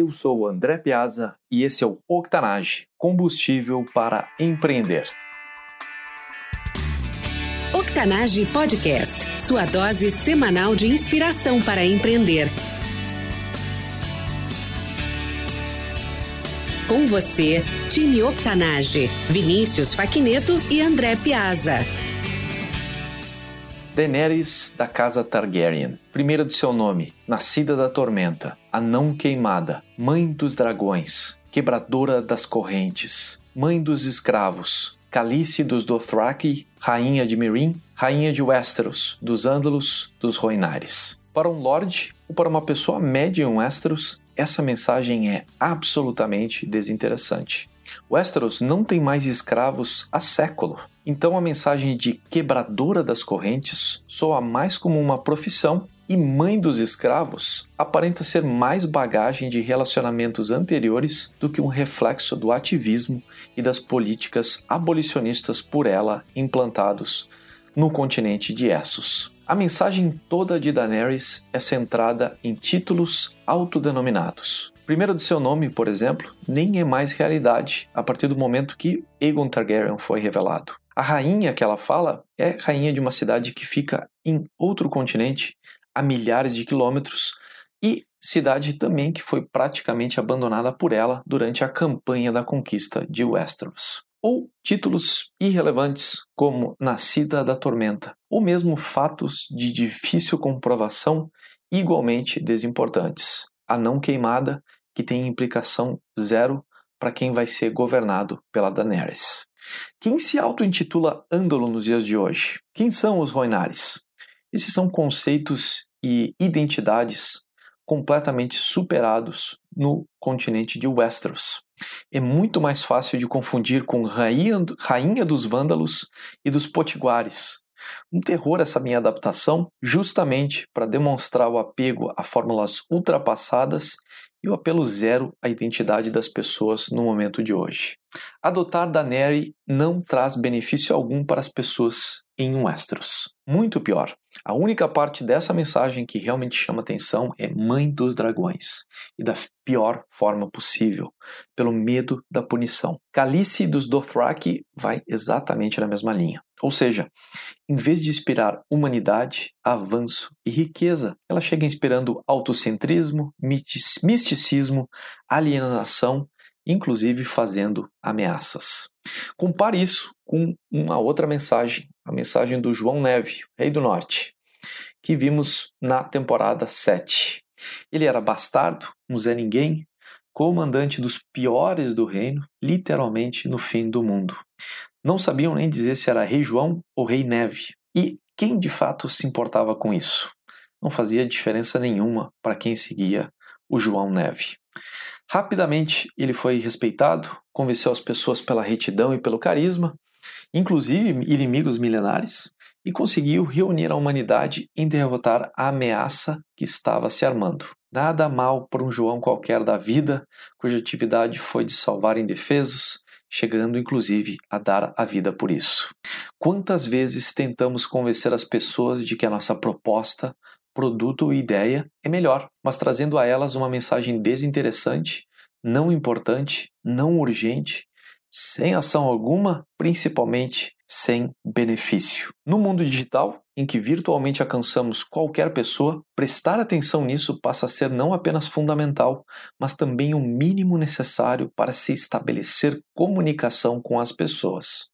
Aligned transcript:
Eu 0.00 0.12
sou 0.12 0.46
André 0.46 0.78
Piazza 0.78 1.34
e 1.50 1.64
esse 1.64 1.82
é 1.82 1.86
o 1.88 1.98
Octanage, 2.06 2.86
combustível 2.96 3.84
para 3.92 4.28
empreender. 4.38 5.10
Octanage 7.74 8.46
Podcast, 8.46 9.26
sua 9.42 9.64
dose 9.64 10.08
semanal 10.08 10.76
de 10.76 10.86
inspiração 10.86 11.60
para 11.60 11.84
empreender. 11.84 12.46
Com 16.86 17.04
você, 17.04 17.60
time 17.88 18.22
Octanage, 18.22 19.08
Vinícius 19.28 19.96
Faquineto 19.96 20.52
e 20.70 20.80
André 20.80 21.16
Piazza. 21.16 21.80
Daenerys 23.98 24.72
da 24.76 24.86
casa 24.86 25.24
Targaryen, 25.24 25.98
primeira 26.12 26.44
do 26.44 26.52
seu 26.52 26.72
nome, 26.72 27.12
nascida 27.26 27.74
da 27.74 27.88
tormenta, 27.88 28.56
a 28.70 28.80
não 28.80 29.12
queimada, 29.12 29.82
mãe 29.98 30.24
dos 30.24 30.54
dragões, 30.54 31.36
quebradora 31.50 32.22
das 32.22 32.46
correntes, 32.46 33.42
mãe 33.52 33.82
dos 33.82 34.06
escravos, 34.06 34.96
Calice 35.10 35.64
dos 35.64 35.84
Dothraki, 35.84 36.64
rainha 36.78 37.26
de 37.26 37.36
Meereen, 37.36 37.74
rainha 37.92 38.32
de 38.32 38.40
Westeros, 38.40 39.18
dos 39.20 39.44
Ândalos, 39.44 40.14
dos 40.20 40.36
Roinares. 40.36 41.20
Para 41.34 41.48
um 41.48 41.58
lord 41.58 42.14
ou 42.28 42.36
para 42.36 42.48
uma 42.48 42.62
pessoa 42.62 43.00
média 43.00 43.42
em 43.42 43.46
Westeros, 43.46 44.20
essa 44.36 44.62
mensagem 44.62 45.28
é 45.28 45.44
absolutamente 45.58 46.64
desinteressante. 46.64 47.68
Westeros 48.08 48.60
não 48.60 48.84
tem 48.84 49.00
mais 49.00 49.26
escravos 49.26 50.06
há 50.12 50.20
século, 50.20 50.78
então 51.08 51.38
a 51.38 51.40
mensagem 51.40 51.96
de 51.96 52.20
quebradora 52.28 53.02
das 53.02 53.22
correntes 53.22 54.04
soa 54.06 54.42
mais 54.42 54.76
como 54.76 55.00
uma 55.00 55.16
profissão 55.16 55.88
e 56.06 56.14
mãe 56.18 56.60
dos 56.60 56.78
escravos 56.78 57.66
aparenta 57.78 58.22
ser 58.22 58.42
mais 58.42 58.84
bagagem 58.84 59.48
de 59.48 59.62
relacionamentos 59.62 60.50
anteriores 60.50 61.34
do 61.40 61.48
que 61.48 61.62
um 61.62 61.66
reflexo 61.66 62.36
do 62.36 62.52
ativismo 62.52 63.22
e 63.56 63.62
das 63.62 63.80
políticas 63.80 64.62
abolicionistas 64.68 65.62
por 65.62 65.86
ela 65.86 66.24
implantados 66.36 67.30
no 67.74 67.90
continente 67.90 68.52
de 68.52 68.68
Essos. 68.68 69.32
A 69.46 69.54
mensagem 69.54 70.20
toda 70.28 70.60
de 70.60 70.70
Daenerys 70.70 71.46
é 71.54 71.58
centrada 71.58 72.38
em 72.44 72.52
títulos 72.52 73.34
autodenominados. 73.46 74.74
Primeiro 74.84 75.14
do 75.14 75.22
seu 75.22 75.40
nome, 75.40 75.70
por 75.70 75.88
exemplo, 75.88 76.30
nem 76.46 76.78
é 76.78 76.84
mais 76.84 77.12
realidade 77.12 77.88
a 77.94 78.02
partir 78.02 78.26
do 78.26 78.36
momento 78.36 78.76
que 78.76 79.02
Aegon 79.22 79.48
Targaryen 79.48 79.96
foi 79.96 80.20
revelado. 80.20 80.74
A 80.98 81.02
rainha 81.02 81.54
que 81.54 81.62
ela 81.62 81.76
fala 81.76 82.24
é 82.36 82.56
rainha 82.58 82.92
de 82.92 82.98
uma 82.98 83.12
cidade 83.12 83.54
que 83.54 83.64
fica 83.64 84.10
em 84.24 84.42
outro 84.58 84.90
continente, 84.90 85.56
a 85.94 86.02
milhares 86.02 86.56
de 86.56 86.64
quilômetros, 86.64 87.34
e 87.80 88.04
cidade 88.20 88.72
também 88.72 89.12
que 89.12 89.22
foi 89.22 89.46
praticamente 89.46 90.18
abandonada 90.18 90.72
por 90.72 90.92
ela 90.92 91.22
durante 91.24 91.62
a 91.62 91.68
campanha 91.68 92.32
da 92.32 92.42
conquista 92.42 93.06
de 93.08 93.22
Westeros. 93.22 94.02
Ou 94.20 94.50
títulos 94.64 95.30
irrelevantes 95.40 96.16
como 96.34 96.74
Nascida 96.80 97.44
da 97.44 97.54
Tormenta, 97.54 98.16
ou 98.28 98.40
mesmo 98.40 98.76
fatos 98.76 99.46
de 99.56 99.72
difícil 99.72 100.36
comprovação 100.36 101.30
igualmente 101.70 102.40
desimportantes. 102.40 103.44
A 103.68 103.78
não 103.78 104.00
queimada 104.00 104.60
que 104.96 105.04
tem 105.04 105.28
implicação 105.28 106.00
zero 106.18 106.64
para 106.98 107.12
quem 107.12 107.30
vai 107.30 107.46
ser 107.46 107.70
governado 107.70 108.42
pela 108.50 108.68
Daenerys. 108.68 109.47
Quem 110.00 110.18
se 110.18 110.38
auto-intitula 110.38 111.24
Ândalo 111.30 111.68
nos 111.68 111.84
dias 111.84 112.04
de 112.06 112.16
hoje? 112.16 112.60
Quem 112.74 112.90
são 112.90 113.18
os 113.20 113.30
Roinares? 113.30 114.00
Esses 114.52 114.72
são 114.72 114.88
conceitos 114.88 115.84
e 116.02 116.34
identidades 116.40 117.42
completamente 117.84 118.56
superados 118.56 119.58
no 119.74 120.04
continente 120.20 120.78
de 120.78 120.86
Westeros. 120.86 121.62
É 122.12 122.20
muito 122.20 122.60
mais 122.60 122.82
fácil 122.82 123.18
de 123.18 123.26
confundir 123.26 123.84
com 123.84 124.04
rainha, 124.04 124.58
rainha 124.78 125.24
dos 125.24 125.44
Vândalos 125.44 126.08
e 126.44 126.50
dos 126.50 126.66
Potiguares. 126.66 127.62
Um 128.12 128.20
terror 128.20 128.60
essa 128.60 128.80
minha 128.80 128.98
adaptação, 128.98 129.68
justamente 129.82 130.66
para 130.72 130.86
demonstrar 130.86 131.48
o 131.48 131.58
apego 131.58 132.12
a 132.16 132.22
fórmulas 132.22 132.82
ultrapassadas 132.90 133.96
e 134.42 134.48
o 134.48 134.54
apelo 134.54 134.84
zero 134.84 135.32
à 135.42 135.48
identidade 135.48 136.10
das 136.10 136.28
pessoas 136.28 136.86
no 136.90 137.02
momento 137.02 137.42
de 137.42 137.52
hoje. 137.52 137.96
Adotar 138.42 138.90
Daenerys 138.90 139.52
não 139.66 140.00
traz 140.00 140.36
benefício 140.36 140.94
algum 140.94 141.24
para 141.24 141.40
as 141.40 141.48
pessoas 141.48 142.22
em 142.38 142.54
Westeros. 142.54 143.34
Muito 143.46 143.80
pior. 143.80 144.14
A 144.44 144.54
única 144.54 144.88
parte 144.88 145.24
dessa 145.24 145.52
mensagem 145.52 146.06
que 146.06 146.18
realmente 146.18 146.54
chama 146.54 146.80
atenção 146.80 147.32
é 147.36 147.48
Mãe 147.52 147.90
dos 147.90 148.14
Dragões, 148.14 148.84
e 149.18 149.24
da 149.24 149.34
pior 149.64 150.04
forma 150.10 150.48
possível, 150.48 151.12
pelo 151.56 151.72
medo 151.72 152.22
da 152.30 152.42
punição. 152.42 153.00
Calice 153.12 153.66
dos 153.66 153.88
Dothraki 153.88 154.62
vai 154.76 155.02
exatamente 155.08 155.80
na 155.80 155.88
mesma 155.88 156.12
linha. 156.12 156.40
Ou 156.62 156.70
seja, 156.70 157.08
em 157.68 157.74
vez 157.74 158.00
de 158.00 158.10
inspirar 158.10 158.60
humanidade, 158.70 159.52
avanço 159.64 160.30
e 160.46 160.50
riqueza, 160.50 161.16
ela 161.28 161.40
chega 161.40 161.66
inspirando 161.66 162.22
autocentrismo, 162.26 163.34
misticismo, 163.40 164.88
alienação 165.28 166.28
inclusive 166.68 167.24
fazendo 167.24 167.88
ameaças. 168.02 168.88
Compare 169.38 169.80
isso 169.80 170.12
com 170.28 170.54
uma 170.70 170.98
outra 170.98 171.26
mensagem, 171.26 171.88
a 172.04 172.12
mensagem 172.12 172.60
do 172.60 172.74
João 172.74 173.00
Neve, 173.00 173.44
rei 173.58 173.70
do 173.70 173.80
norte, 173.80 174.34
que 175.02 175.16
vimos 175.16 175.72
na 175.80 176.04
temporada 176.04 176.66
7. 176.66 177.42
Ele 177.90 178.04
era 178.04 178.20
bastardo, 178.20 178.88
um 179.08 179.18
Zé 179.18 179.34
Ninguém, 179.34 179.86
comandante 180.34 181.00
dos 181.00 181.18
piores 181.32 181.94
do 181.94 182.04
reino, 182.04 182.46
literalmente 182.62 183.48
no 183.48 183.56
fim 183.56 183.88
do 183.88 184.02
mundo. 184.02 184.36
Não 185.02 185.18
sabiam 185.18 185.54
nem 185.54 185.70
dizer 185.70 185.96
se 185.96 186.10
era 186.10 186.24
rei 186.24 186.42
João 186.42 186.80
ou 186.94 187.06
rei 187.06 187.24
Neve. 187.24 187.68
E 187.96 188.18
quem 188.36 188.58
de 188.58 188.68
fato 188.68 189.08
se 189.08 189.26
importava 189.26 189.74
com 189.74 189.94
isso? 189.94 190.30
Não 190.82 190.90
fazia 190.90 191.26
diferença 191.26 191.78
nenhuma 191.78 192.30
para 192.42 192.54
quem 192.54 192.76
seguia 192.76 193.30
o 193.66 193.78
João 193.78 194.10
Neve. 194.10 194.56
Rapidamente 195.30 196.08
ele 196.18 196.34
foi 196.34 196.58
respeitado, 196.58 197.34
convenceu 197.50 197.90
as 197.90 198.00
pessoas 198.00 198.42
pela 198.42 198.62
retidão 198.62 199.14
e 199.14 199.18
pelo 199.18 199.38
carisma, 199.38 199.94
inclusive 200.52 201.24
inimigos 201.32 201.78
milenares, 201.78 202.50
e 202.84 202.92
conseguiu 202.92 203.44
reunir 203.44 203.90
a 203.90 203.94
humanidade 203.94 204.68
em 204.76 204.88
derrotar 204.88 205.50
a 205.56 205.68
ameaça 205.68 206.40
que 206.56 206.64
estava 206.64 207.10
se 207.10 207.26
armando. 207.26 207.66
Nada 207.92 208.28
mal 208.28 208.66
por 208.68 208.82
um 208.82 208.90
João 208.90 209.20
qualquer 209.20 209.64
da 209.64 209.76
vida, 209.76 210.24
cuja 210.58 210.78
atividade 210.78 211.38
foi 211.38 211.64
de 211.64 211.72
salvar 211.72 212.18
indefesos, 212.18 213.02
chegando 213.30 213.78
inclusive 213.78 214.36
a 214.50 214.58
dar 214.58 214.94
a 214.96 215.04
vida 215.04 215.32
por 215.32 215.50
isso. 215.50 215.90
Quantas 216.38 216.86
vezes 216.86 217.32
tentamos 217.32 217.84
convencer 217.84 218.32
as 218.32 218.44
pessoas 218.44 219.06
de 219.06 219.16
que 219.16 219.26
a 219.26 219.30
nossa 219.30 219.54
proposta 219.54 220.34
produto 220.78 221.22
ou 221.22 221.34
ideia 221.34 221.90
é 222.04 222.08
melhor, 222.08 222.48
mas 222.62 222.78
trazendo 222.78 223.18
a 223.18 223.26
elas 223.26 223.56
uma 223.56 223.68
mensagem 223.68 224.22
desinteressante, 224.22 225.26
não 225.60 225.90
importante, 225.90 226.70
não 226.84 227.18
urgente, 227.18 227.87
sem 228.30 228.74
ação 228.74 229.04
alguma, 229.04 229.64
principalmente 229.76 230.72
sem 230.86 231.30
benefício. 231.44 232.30
No 232.46 232.58
mundo 232.58 232.84
digital, 232.84 233.42
em 233.56 233.66
que 233.66 233.78
virtualmente 233.78 234.40
alcançamos 234.40 235.04
qualquer 235.04 235.52
pessoa, 235.52 236.02
prestar 236.16 236.58
atenção 236.58 237.04
nisso 237.04 237.38
passa 237.40 237.66
a 237.66 237.68
ser 237.68 237.90
não 237.90 238.14
apenas 238.14 238.48
fundamental, 238.48 239.24
mas 239.60 239.74
também 239.74 240.14
o 240.14 240.20
mínimo 240.20 240.78
necessário 240.78 241.50
para 241.54 241.72
se 241.72 241.92
estabelecer 241.92 242.80
comunicação 242.94 243.80
com 243.82 244.00
as 244.00 244.12
pessoas. 244.12 244.88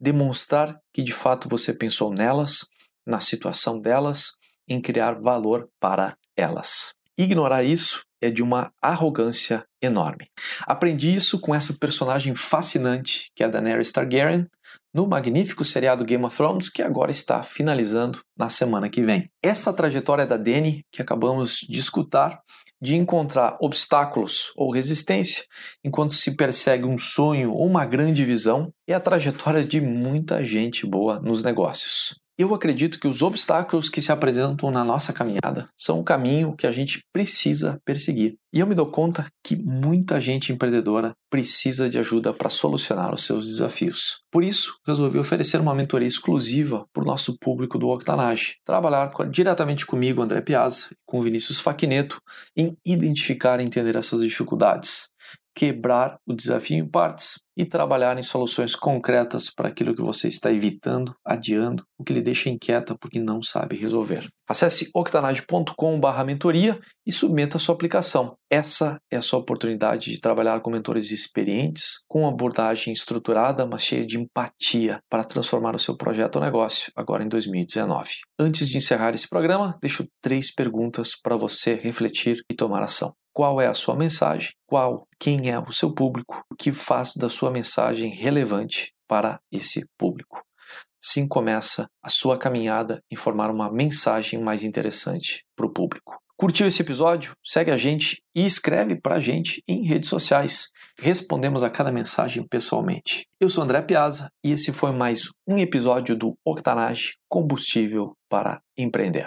Demonstrar 0.00 0.78
que 0.92 1.02
de 1.02 1.12
fato 1.12 1.48
você 1.48 1.74
pensou 1.74 2.10
nelas, 2.10 2.60
na 3.06 3.20
situação 3.20 3.78
delas, 3.78 4.32
em 4.66 4.80
criar 4.80 5.20
valor 5.20 5.68
para 5.78 6.16
elas. 6.36 6.94
Ignorar 7.18 7.62
isso 7.62 8.02
é 8.24 8.30
de 8.30 8.42
uma 8.42 8.72
arrogância 8.80 9.64
enorme. 9.80 10.28
Aprendi 10.66 11.14
isso 11.14 11.38
com 11.38 11.54
essa 11.54 11.74
personagem 11.74 12.34
fascinante 12.34 13.30
que 13.34 13.42
é 13.42 13.46
a 13.46 13.48
Daenerys 13.48 13.92
Targaryen 13.92 14.46
no 14.92 15.06
magnífico 15.06 15.64
seriado 15.64 16.04
Game 16.04 16.24
of 16.24 16.36
Thrones 16.36 16.68
que 16.68 16.82
agora 16.82 17.10
está 17.10 17.42
finalizando 17.42 18.20
na 18.36 18.48
semana 18.48 18.88
que 18.88 19.02
vem. 19.02 19.28
Essa 19.42 19.72
trajetória 19.72 20.26
da 20.26 20.36
Dany 20.36 20.84
que 20.90 21.02
acabamos 21.02 21.58
de 21.68 21.78
escutar 21.78 22.40
de 22.80 22.96
encontrar 22.96 23.56
obstáculos 23.60 24.52
ou 24.56 24.70
resistência 24.70 25.44
enquanto 25.82 26.14
se 26.14 26.36
persegue 26.36 26.84
um 26.84 26.98
sonho 26.98 27.52
ou 27.52 27.66
uma 27.66 27.86
grande 27.86 28.24
visão 28.24 28.72
é 28.86 28.92
a 28.92 29.00
trajetória 29.00 29.64
de 29.64 29.80
muita 29.80 30.44
gente 30.44 30.86
boa 30.86 31.18
nos 31.18 31.42
negócios. 31.42 32.23
Eu 32.36 32.52
acredito 32.52 32.98
que 32.98 33.06
os 33.06 33.22
obstáculos 33.22 33.88
que 33.88 34.02
se 34.02 34.10
apresentam 34.10 34.68
na 34.68 34.82
nossa 34.82 35.12
caminhada 35.12 35.68
são 35.78 36.00
um 36.00 36.04
caminho 36.04 36.56
que 36.56 36.66
a 36.66 36.72
gente 36.72 37.00
precisa 37.12 37.78
perseguir. 37.84 38.34
E 38.52 38.58
eu 38.58 38.66
me 38.66 38.74
dou 38.74 38.86
conta 38.86 39.26
que 39.40 39.54
muita 39.54 40.20
gente 40.20 40.52
empreendedora 40.52 41.12
precisa 41.30 41.88
de 41.88 41.96
ajuda 41.96 42.32
para 42.32 42.50
solucionar 42.50 43.14
os 43.14 43.24
seus 43.24 43.46
desafios. 43.46 44.20
Por 44.32 44.42
isso, 44.42 44.76
resolvi 44.84 45.16
oferecer 45.16 45.60
uma 45.60 45.74
mentoria 45.76 46.08
exclusiva 46.08 46.84
para 46.92 47.04
o 47.04 47.06
nosso 47.06 47.38
público 47.38 47.78
do 47.78 47.88
Octanage. 47.88 48.56
Trabalhar 48.64 49.12
diretamente 49.30 49.86
comigo, 49.86 50.20
André 50.20 50.40
Piazza, 50.40 50.88
com 51.06 51.22
Vinícius 51.22 51.60
Faquineto, 51.60 52.20
em 52.56 52.74
identificar 52.84 53.60
e 53.60 53.64
entender 53.64 53.94
essas 53.94 54.20
dificuldades 54.20 55.13
quebrar 55.54 56.18
o 56.26 56.34
desafio 56.34 56.76
em 56.76 56.88
partes 56.88 57.38
e 57.56 57.64
trabalhar 57.64 58.18
em 58.18 58.22
soluções 58.22 58.74
concretas 58.74 59.48
para 59.48 59.68
aquilo 59.68 59.94
que 59.94 60.02
você 60.02 60.26
está 60.26 60.52
evitando, 60.52 61.14
adiando, 61.24 61.84
o 61.96 62.02
que 62.02 62.12
lhe 62.12 62.20
deixa 62.20 62.50
inquieta 62.50 62.96
porque 62.98 63.20
não 63.20 63.40
sabe 63.40 63.76
resolver. 63.76 64.26
Acesse 64.48 64.90
octanage.com/mentoria 64.92 66.80
e 67.06 67.12
submeta 67.12 67.56
a 67.56 67.60
sua 67.60 67.76
aplicação. 67.76 68.36
Essa 68.50 68.98
é 69.08 69.16
a 69.16 69.22
sua 69.22 69.38
oportunidade 69.38 70.10
de 70.10 70.20
trabalhar 70.20 70.60
com 70.60 70.70
mentores 70.70 71.12
experientes, 71.12 72.00
com 72.08 72.26
abordagem 72.26 72.92
estruturada, 72.92 73.64
mas 73.64 73.82
cheia 73.82 74.04
de 74.04 74.18
empatia 74.18 74.98
para 75.08 75.22
transformar 75.22 75.76
o 75.76 75.78
seu 75.78 75.96
projeto 75.96 76.36
ou 76.36 76.42
negócio 76.42 76.90
agora 76.96 77.22
em 77.22 77.28
2019. 77.28 78.10
Antes 78.38 78.68
de 78.68 78.76
encerrar 78.76 79.14
esse 79.14 79.28
programa, 79.28 79.78
deixo 79.80 80.04
três 80.20 80.52
perguntas 80.52 81.12
para 81.22 81.36
você 81.36 81.74
refletir 81.74 82.42
e 82.50 82.54
tomar 82.54 82.82
ação 82.82 83.14
qual 83.34 83.60
é 83.60 83.66
a 83.66 83.74
sua 83.74 83.96
mensagem, 83.96 84.52
qual, 84.64 85.08
quem 85.18 85.50
é 85.50 85.58
o 85.58 85.72
seu 85.72 85.92
público, 85.92 86.42
o 86.50 86.54
que 86.54 86.72
faz 86.72 87.14
da 87.16 87.28
sua 87.28 87.50
mensagem 87.50 88.14
relevante 88.14 88.94
para 89.08 89.40
esse 89.50 89.84
público. 89.98 90.40
Assim 91.04 91.26
começa 91.28 91.86
a 92.02 92.08
sua 92.08 92.38
caminhada 92.38 93.02
em 93.10 93.16
formar 93.16 93.50
uma 93.50 93.70
mensagem 93.70 94.40
mais 94.40 94.62
interessante 94.62 95.44
para 95.54 95.66
o 95.66 95.72
público. 95.72 96.16
Curtiu 96.36 96.66
esse 96.66 96.82
episódio? 96.82 97.32
Segue 97.44 97.70
a 97.70 97.76
gente 97.76 98.22
e 98.34 98.44
escreve 98.44 99.00
para 99.00 99.16
a 99.16 99.20
gente 99.20 99.62
em 99.68 99.84
redes 99.84 100.08
sociais. 100.08 100.68
Respondemos 100.98 101.62
a 101.62 101.70
cada 101.70 101.92
mensagem 101.92 102.46
pessoalmente. 102.46 103.26
Eu 103.38 103.48
sou 103.48 103.62
André 103.62 103.82
Piazza 103.82 104.30
e 104.42 104.52
esse 104.52 104.72
foi 104.72 104.92
mais 104.92 105.28
um 105.46 105.58
episódio 105.58 106.16
do 106.16 106.34
Octanage 106.44 107.14
Combustível 107.28 108.16
para 108.28 108.60
Empreender. 108.76 109.26